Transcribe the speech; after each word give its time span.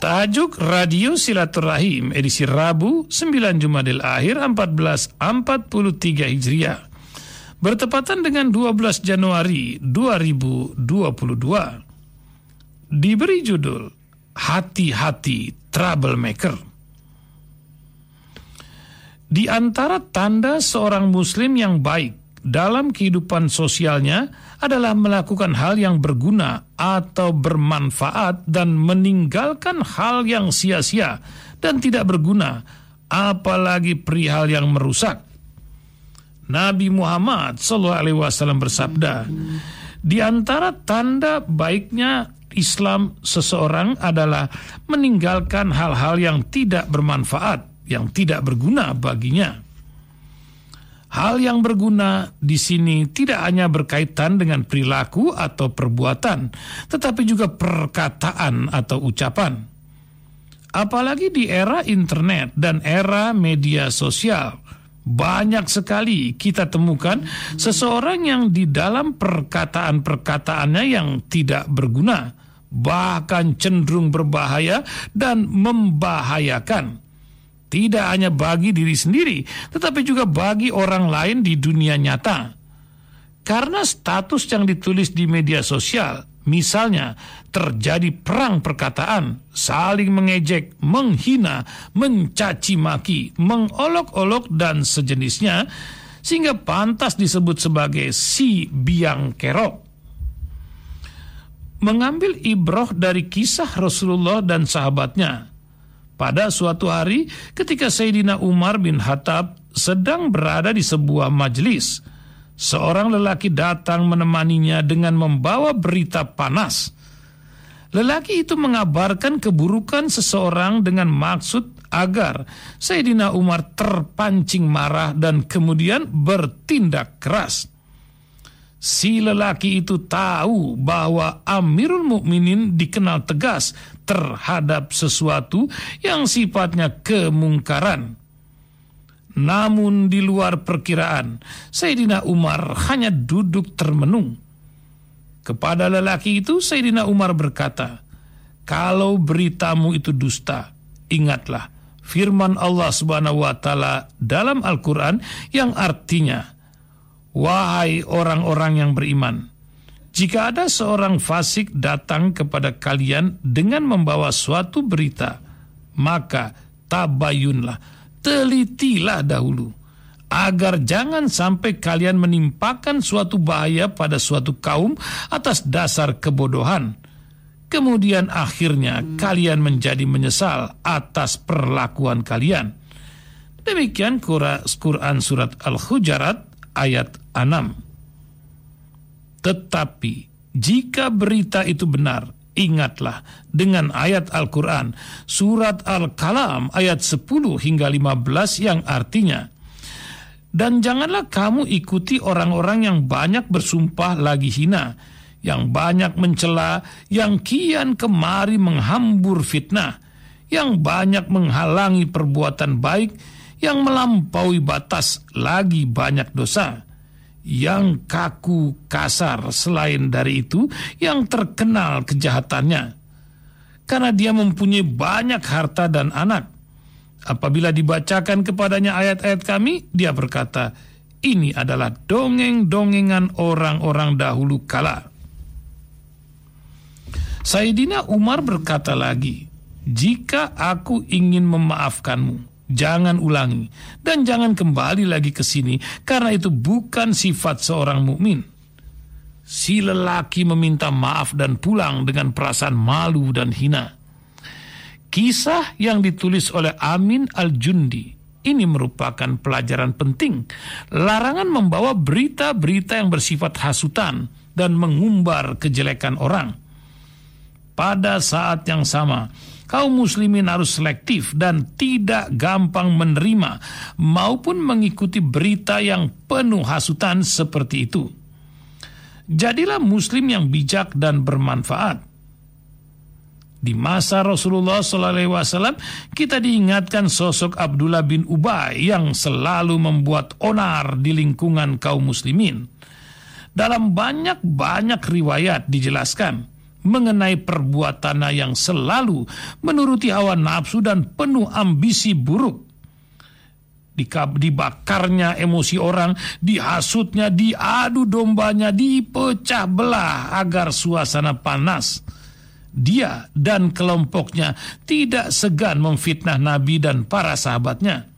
Tajuk 0.00 0.56
Radio 0.56 1.12
Silaturahim 1.12 2.16
edisi 2.16 2.48
Rabu 2.48 3.04
9 3.12 3.60
Jumadil 3.60 4.00
Akhir 4.00 4.40
1443 4.40 5.20
Hijriah. 6.24 6.88
Bertepatan 7.60 8.24
dengan 8.24 8.48
12 8.48 9.04
Januari 9.04 9.76
2022 9.76 10.88
diberi 12.96 13.44
judul 13.44 13.92
Hati-hati 14.40 15.68
Troublemaker. 15.68 16.56
Di 19.28 19.52
antara 19.52 20.00
tanda 20.00 20.64
seorang 20.64 21.12
muslim 21.12 21.60
yang 21.60 21.84
baik 21.84 22.19
dalam 22.40 22.88
kehidupan 22.88 23.52
sosialnya 23.52 24.32
adalah 24.60 24.96
melakukan 24.96 25.52
hal 25.56 25.76
yang 25.76 26.00
berguna 26.00 26.64
atau 26.76 27.32
bermanfaat 27.36 28.48
dan 28.48 28.76
meninggalkan 28.76 29.84
hal 29.84 30.24
yang 30.24 30.48
sia-sia 30.48 31.20
dan 31.60 31.80
tidak 31.80 32.08
berguna, 32.08 32.64
apalagi 33.12 33.96
perihal 34.00 34.48
yang 34.48 34.72
merusak. 34.72 35.20
Nabi 36.50 36.90
Muhammad 36.90 37.62
SAW 37.62 38.58
bersabda, 38.58 39.28
di 40.00 40.18
antara 40.18 40.74
tanda 40.74 41.38
baiknya 41.44 42.32
Islam 42.56 43.20
seseorang 43.22 44.00
adalah 44.02 44.50
meninggalkan 44.90 45.70
hal-hal 45.70 46.18
yang 46.18 46.42
tidak 46.50 46.90
bermanfaat, 46.90 47.86
yang 47.86 48.10
tidak 48.10 48.42
berguna 48.42 48.90
baginya. 48.96 49.69
Hal 51.10 51.42
yang 51.42 51.58
berguna 51.58 52.30
di 52.38 52.54
sini 52.54 53.02
tidak 53.10 53.42
hanya 53.42 53.66
berkaitan 53.66 54.38
dengan 54.38 54.62
perilaku 54.62 55.34
atau 55.34 55.74
perbuatan, 55.74 56.54
tetapi 56.86 57.26
juga 57.26 57.50
perkataan 57.50 58.70
atau 58.70 59.02
ucapan. 59.02 59.58
Apalagi 60.70 61.34
di 61.34 61.50
era 61.50 61.82
internet 61.82 62.54
dan 62.54 62.78
era 62.86 63.34
media 63.34 63.90
sosial, 63.90 64.62
banyak 65.02 65.66
sekali 65.66 66.38
kita 66.38 66.70
temukan 66.70 67.26
seseorang 67.58 68.30
yang 68.30 68.42
di 68.54 68.70
dalam 68.70 69.18
perkataan-perkataannya 69.18 70.84
yang 70.86 71.26
tidak 71.26 71.66
berguna, 71.66 72.30
bahkan 72.70 73.58
cenderung 73.58 74.14
berbahaya 74.14 74.86
dan 75.10 75.42
membahayakan 75.42 77.09
tidak 77.70 78.04
hanya 78.10 78.34
bagi 78.34 78.74
diri 78.74 78.98
sendiri, 78.98 79.38
tetapi 79.70 80.02
juga 80.02 80.26
bagi 80.26 80.74
orang 80.74 81.06
lain 81.06 81.38
di 81.46 81.54
dunia 81.54 81.94
nyata. 81.94 82.52
Karena 83.46 83.86
status 83.86 84.44
yang 84.50 84.66
ditulis 84.66 85.14
di 85.14 85.24
media 85.24 85.62
sosial, 85.62 86.26
misalnya 86.50 87.14
terjadi 87.50 88.14
perang 88.14 88.62
perkataan, 88.62 89.42
saling 89.54 90.10
mengejek, 90.10 90.78
menghina, 90.82 91.66
mencaci 91.94 92.74
maki, 92.78 93.34
mengolok-olok 93.38 94.50
dan 94.54 94.86
sejenisnya, 94.86 95.66
sehingga 96.20 96.58
pantas 96.58 97.16
disebut 97.16 97.58
sebagai 97.58 98.14
si 98.14 98.70
biang 98.70 99.34
kerok. 99.34 99.88
Mengambil 101.80 102.36
ibroh 102.44 102.92
dari 102.92 103.26
kisah 103.26 103.72
Rasulullah 103.80 104.44
dan 104.44 104.68
sahabatnya, 104.68 105.49
pada 106.20 106.52
suatu 106.52 106.92
hari 106.92 107.32
ketika 107.56 107.88
Sayyidina 107.88 108.44
Umar 108.44 108.76
bin 108.76 109.00
Khattab 109.00 109.56
sedang 109.72 110.28
berada 110.28 110.68
di 110.68 110.84
sebuah 110.84 111.32
majelis, 111.32 112.04
seorang 112.60 113.08
lelaki 113.08 113.48
datang 113.48 114.04
menemaninya 114.04 114.84
dengan 114.84 115.16
membawa 115.16 115.72
berita 115.72 116.28
panas. 116.28 116.92
Lelaki 117.96 118.44
itu 118.44 118.52
mengabarkan 118.52 119.40
keburukan 119.40 120.12
seseorang 120.12 120.84
dengan 120.84 121.08
maksud 121.08 121.88
agar 121.88 122.44
Sayyidina 122.76 123.32
Umar 123.32 123.72
terpancing 123.72 124.68
marah 124.68 125.16
dan 125.16 125.48
kemudian 125.48 126.04
bertindak 126.04 127.16
keras. 127.16 127.69
Si 128.80 129.20
lelaki 129.20 129.84
itu 129.84 130.08
tahu 130.08 130.72
bahwa 130.80 131.44
Amirul 131.44 132.00
Mukminin 132.00 132.80
dikenal 132.80 133.28
tegas 133.28 133.76
terhadap 134.08 134.96
sesuatu 134.96 135.68
yang 136.00 136.24
sifatnya 136.24 136.88
kemungkaran. 137.04 138.16
Namun 139.36 140.08
di 140.08 140.24
luar 140.24 140.64
perkiraan, 140.64 141.44
Sayyidina 141.68 142.24
Umar 142.24 142.72
hanya 142.88 143.12
duduk 143.12 143.76
termenung. 143.76 144.40
Kepada 145.44 145.92
lelaki 145.92 146.40
itu 146.40 146.64
Sayyidina 146.64 147.04
Umar 147.04 147.36
berkata, 147.36 148.00
"Kalau 148.64 149.20
beritamu 149.20 149.92
itu 149.92 150.10
dusta, 150.16 150.72
ingatlah 151.12 151.68
firman 152.00 152.58
Allah 152.58 152.90
Subhanahu 152.90 153.46
wa 153.46 153.54
taala 153.54 154.10
dalam 154.18 154.66
Al-Qur'an 154.66 155.22
yang 155.54 155.70
artinya, 155.78 156.58
Wahai 157.30 158.02
orang-orang 158.02 158.82
yang 158.82 158.90
beriman, 158.90 159.50
jika 160.10 160.50
ada 160.50 160.66
seorang 160.66 161.22
fasik 161.22 161.70
datang 161.70 162.34
kepada 162.34 162.74
kalian 162.74 163.38
dengan 163.38 163.86
membawa 163.86 164.34
suatu 164.34 164.82
berita, 164.82 165.38
maka 165.94 166.50
tabayunlah, 166.90 167.78
telitilah 168.18 169.22
dahulu, 169.22 169.70
agar 170.26 170.82
jangan 170.82 171.30
sampai 171.30 171.78
kalian 171.78 172.18
menimpakan 172.18 172.98
suatu 172.98 173.38
bahaya 173.38 173.94
pada 173.94 174.18
suatu 174.18 174.58
kaum 174.58 174.98
atas 175.30 175.62
dasar 175.62 176.18
kebodohan. 176.18 176.98
Kemudian 177.70 178.34
akhirnya 178.34 179.06
kalian 179.14 179.62
menjadi 179.62 180.02
menyesal 180.02 180.74
atas 180.82 181.38
perlakuan 181.38 182.26
kalian. 182.26 182.74
Demikian 183.62 184.18
Quran 184.18 185.22
Surat 185.22 185.54
Al-Hujarat 185.62 186.50
ayat 186.74 187.19
6. 187.34 187.74
Tetapi 189.40 190.30
jika 190.50 191.14
berita 191.14 191.62
itu 191.62 191.86
benar, 191.86 192.34
ingatlah 192.58 193.22
dengan 193.46 193.94
ayat 193.94 194.34
Al-Quran, 194.34 194.98
surat 195.24 195.86
Al-Kalam 195.86 196.74
ayat 196.74 197.00
10 197.00 197.22
hingga 197.62 197.86
15 197.86 198.66
yang 198.66 198.82
artinya, 198.82 199.46
dan 200.50 200.82
janganlah 200.82 201.30
kamu 201.30 201.70
ikuti 201.70 202.18
orang-orang 202.18 202.90
yang 202.90 202.98
banyak 203.06 203.46
bersumpah 203.46 204.18
lagi 204.18 204.50
hina, 204.50 204.98
yang 205.40 205.70
banyak 205.70 206.18
mencela, 206.18 206.82
yang 207.06 207.38
kian 207.38 207.94
kemari 207.94 208.58
menghambur 208.58 209.46
fitnah, 209.46 210.02
yang 210.50 210.82
banyak 210.82 211.30
menghalangi 211.30 212.10
perbuatan 212.10 212.82
baik, 212.82 213.14
yang 213.62 213.86
melampaui 213.86 214.58
batas 214.58 215.22
lagi 215.30 215.86
banyak 215.86 216.34
dosa 216.34 216.89
yang 217.50 218.06
kaku 218.06 218.86
kasar 218.86 219.50
selain 219.50 220.06
dari 220.06 220.46
itu 220.46 220.70
yang 221.02 221.26
terkenal 221.26 222.06
kejahatannya. 222.06 222.94
Karena 223.90 224.14
dia 224.14 224.30
mempunyai 224.30 224.86
banyak 224.86 225.42
harta 225.42 225.90
dan 225.90 226.14
anak. 226.14 226.46
Apabila 227.26 227.74
dibacakan 227.74 228.46
kepadanya 228.46 228.94
ayat-ayat 228.94 229.42
kami 229.42 229.90
dia 229.90 230.14
berkata 230.14 230.72
ini 231.20 231.50
adalah 231.52 231.92
dongeng-dongengan 231.92 233.36
orang-orang 233.36 234.14
dahulu 234.16 234.64
kala. 234.64 235.10
Sayyidina 237.44 238.08
Umar 238.08 238.46
berkata 238.46 238.94
lagi 238.94 239.50
jika 239.84 240.54
aku 240.54 241.02
ingin 241.10 241.44
memaafkanmu 241.44 242.49
Jangan 242.70 243.18
ulangi 243.18 243.66
dan 243.98 244.22
jangan 244.22 244.54
kembali 244.54 245.02
lagi 245.10 245.34
ke 245.34 245.42
sini 245.42 245.76
karena 246.06 246.30
itu 246.30 246.54
bukan 246.54 247.10
sifat 247.10 247.58
seorang 247.58 248.06
mukmin. 248.06 248.46
Si 249.42 249.82
lelaki 249.82 250.46
meminta 250.46 250.94
maaf 250.94 251.34
dan 251.34 251.58
pulang 251.58 252.06
dengan 252.06 252.30
perasaan 252.30 252.78
malu 252.78 253.34
dan 253.34 253.50
hina. 253.50 253.98
Kisah 255.10 255.74
yang 255.82 255.98
ditulis 256.06 256.54
oleh 256.54 256.70
Amin 256.78 257.26
Al-Jundi 257.34 258.20
ini 258.40 258.64
merupakan 258.64 259.36
pelajaran 259.36 259.92
penting. 259.92 260.48
Larangan 260.96 261.48
membawa 261.50 261.92
berita-berita 261.92 262.96
yang 262.96 263.12
bersifat 263.12 263.60
hasutan 263.60 264.32
dan 264.56 264.72
mengumbar 264.72 265.60
kejelekan 265.60 266.16
orang. 266.16 266.56
Pada 267.76 268.16
saat 268.20 268.64
yang 268.64 268.88
sama, 268.88 269.28
kaum 269.70 270.02
muslimin 270.02 270.50
harus 270.50 270.74
selektif 270.82 271.30
dan 271.38 271.78
tidak 271.78 272.34
gampang 272.34 272.90
menerima 272.98 273.62
maupun 274.02 274.58
mengikuti 274.58 275.22
berita 275.22 275.78
yang 275.78 276.10
penuh 276.26 276.66
hasutan 276.66 277.22
seperti 277.22 277.86
itu. 277.86 278.10
Jadilah 279.30 279.78
muslim 279.78 280.26
yang 280.26 280.50
bijak 280.50 280.90
dan 280.98 281.22
bermanfaat. 281.22 282.02
Di 283.60 283.76
masa 283.76 284.26
Rasulullah 284.26 284.82
SAW, 284.82 285.78
kita 286.18 286.42
diingatkan 286.42 287.06
sosok 287.06 287.54
Abdullah 287.54 288.02
bin 288.02 288.26
Ubay 288.26 288.90
yang 288.90 289.14
selalu 289.14 289.78
membuat 289.78 290.34
onar 290.42 290.98
di 290.98 291.14
lingkungan 291.14 291.78
kaum 291.78 292.10
muslimin. 292.10 292.66
Dalam 293.54 293.94
banyak-banyak 293.94 294.98
riwayat 294.98 295.70
dijelaskan 295.70 296.49
mengenai 296.84 297.36
perbuatannya 297.40 298.30
yang 298.32 298.52
selalu 298.56 299.24
menuruti 299.64 300.08
hawa 300.08 300.36
nafsu 300.36 300.80
dan 300.80 301.12
penuh 301.16 301.48
ambisi 301.48 302.16
buruk. 302.16 302.68
Dibakarnya 304.00 305.36
emosi 305.36 305.76
orang, 305.76 306.16
dihasutnya, 306.40 307.28
diadu 307.28 308.08
dombanya, 308.08 308.72
dipecah 308.72 309.68
belah 309.68 310.40
agar 310.40 310.72
suasana 310.72 311.36
panas. 311.36 312.00
Dia 312.72 313.28
dan 313.36 313.76
kelompoknya 313.76 314.56
tidak 314.88 315.34
segan 315.36 315.84
memfitnah 315.84 316.40
Nabi 316.40 316.80
dan 316.80 317.04
para 317.04 317.36
sahabatnya. 317.36 318.08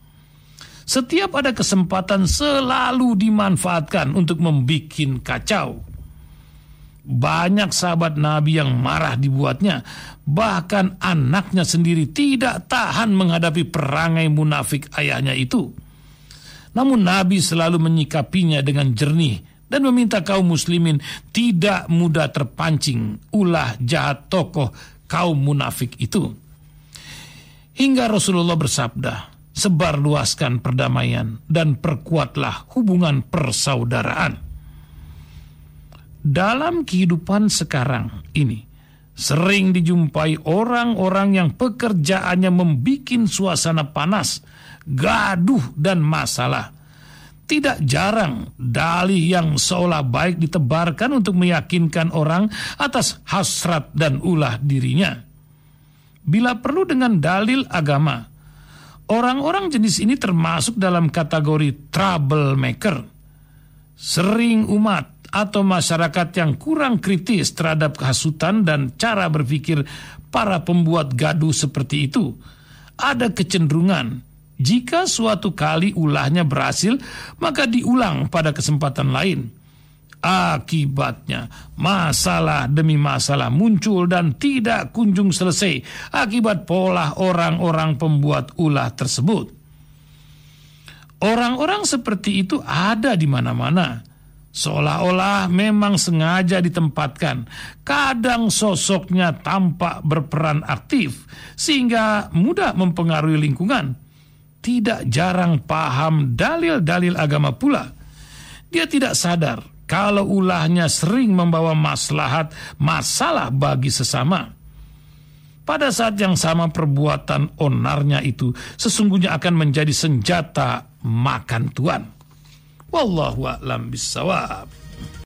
Setiap 0.86 1.40
ada 1.40 1.50
kesempatan 1.50 2.30
selalu 2.30 3.18
dimanfaatkan 3.18 4.14
untuk 4.14 4.38
membuat 4.38 5.24
kacau. 5.24 5.91
Banyak 7.02 7.75
sahabat 7.75 8.14
Nabi 8.14 8.62
yang 8.62 8.78
marah 8.78 9.19
dibuatnya, 9.19 9.82
bahkan 10.22 10.94
anaknya 11.02 11.66
sendiri 11.66 12.06
tidak 12.06 12.70
tahan 12.70 13.10
menghadapi 13.10 13.66
perangai 13.66 14.31
munafik 14.31 14.87
ayahnya 14.94 15.34
itu. 15.34 15.75
Namun 16.78 17.02
Nabi 17.02 17.43
selalu 17.43 17.82
menyikapinya 17.82 18.62
dengan 18.62 18.94
jernih 18.94 19.43
dan 19.66 19.82
meminta 19.82 20.22
kaum 20.22 20.46
muslimin 20.46 21.02
tidak 21.34 21.90
mudah 21.90 22.31
terpancing 22.31 23.19
ulah 23.34 23.75
jahat 23.82 24.31
tokoh 24.31 24.70
kaum 25.10 25.43
munafik 25.43 25.98
itu. 25.98 26.31
Hingga 27.75 28.06
Rasulullah 28.06 28.55
bersabda, 28.55 29.14
sebarluaskan 29.58 30.62
perdamaian 30.62 31.43
dan 31.50 31.82
perkuatlah 31.82 32.70
hubungan 32.78 33.26
persaudaraan 33.26 34.51
dalam 36.22 36.86
kehidupan 36.86 37.50
sekarang 37.50 38.22
ini 38.32 38.72
sering 39.12 39.76
dijumpai 39.76 40.40
orang-orang 40.48 41.36
yang 41.36 41.48
pekerjaannya 41.52 42.48
membuat 42.48 43.28
suasana 43.28 43.92
panas, 43.92 44.40
gaduh 44.88 45.62
dan 45.76 46.00
masalah. 46.00 46.72
Tidak 47.42 47.84
jarang 47.84 48.48
dalih 48.56 49.20
yang 49.20 49.60
seolah 49.60 50.00
baik 50.00 50.40
ditebarkan 50.40 51.20
untuk 51.20 51.36
meyakinkan 51.36 52.08
orang 52.16 52.48
atas 52.80 53.20
hasrat 53.28 53.92
dan 53.92 54.24
ulah 54.24 54.56
dirinya. 54.56 55.20
Bila 56.22 56.56
perlu 56.56 56.88
dengan 56.88 57.20
dalil 57.20 57.69
agama, 57.69 58.24
orang-orang 59.12 59.69
jenis 59.69 60.00
ini 60.00 60.16
termasuk 60.16 60.80
dalam 60.80 61.12
kategori 61.12 61.92
troublemaker. 61.92 63.04
Sering 64.00 64.64
umat 64.72 65.11
atau 65.32 65.64
masyarakat 65.64 66.29
yang 66.37 66.61
kurang 66.61 67.00
kritis 67.00 67.56
terhadap 67.56 67.96
kehasutan 67.96 68.69
dan 68.69 68.93
cara 69.00 69.32
berpikir 69.32 69.81
para 70.29 70.61
pembuat 70.61 71.17
gaduh 71.17 71.56
seperti 71.56 72.12
itu, 72.12 72.37
ada 73.00 73.32
kecenderungan 73.32 74.20
jika 74.62 75.11
suatu 75.11 75.56
kali 75.58 75.90
ulahnya 75.99 76.46
berhasil, 76.46 76.94
maka 77.43 77.67
diulang 77.67 78.31
pada 78.31 78.55
kesempatan 78.55 79.11
lain. 79.11 79.50
Akibatnya, 80.23 81.50
masalah 81.75 82.70
demi 82.70 82.94
masalah 82.94 83.50
muncul 83.50 84.06
dan 84.06 84.38
tidak 84.38 84.94
kunjung 84.94 85.34
selesai 85.34 85.82
akibat 86.14 86.62
pola 86.62 87.19
orang-orang 87.19 87.99
pembuat 87.99 88.55
ulah 88.55 88.94
tersebut. 88.94 89.50
Orang-orang 91.26 91.82
seperti 91.82 92.46
itu 92.46 92.62
ada 92.62 93.19
di 93.19 93.26
mana-mana 93.26 94.11
Seolah-olah 94.52 95.49
memang 95.49 95.96
sengaja 95.96 96.60
ditempatkan. 96.60 97.49
Kadang 97.81 98.52
sosoknya 98.52 99.32
tampak 99.40 100.04
berperan 100.04 100.60
aktif 100.60 101.25
sehingga 101.56 102.28
mudah 102.37 102.76
mempengaruhi 102.76 103.40
lingkungan. 103.40 103.96
Tidak 104.62 105.08
jarang 105.08 105.64
paham 105.64 106.37
dalil-dalil 106.37 107.16
agama 107.16 107.56
pula. 107.56 107.88
Dia 108.69 108.84
tidak 108.87 109.16
sadar 109.16 109.58
kalau 109.88 110.28
ulahnya 110.28 110.87
sering 110.87 111.32
membawa 111.32 111.72
maslahat 111.72 112.52
masalah 112.76 113.48
bagi 113.48 113.88
sesama. 113.88 114.52
Pada 115.62 115.88
saat 115.94 116.20
yang 116.20 116.37
sama 116.37 116.69
perbuatan 116.69 117.56
onarnya 117.56 118.20
itu 118.20 118.52
sesungguhnya 118.76 119.32
akan 119.32 119.55
menjadi 119.66 119.94
senjata 119.94 121.00
makan 121.02 121.64
tuan. 121.72 122.02
والله 122.92 123.46
أعلم 123.46 123.90
بالصواب. 123.90 124.68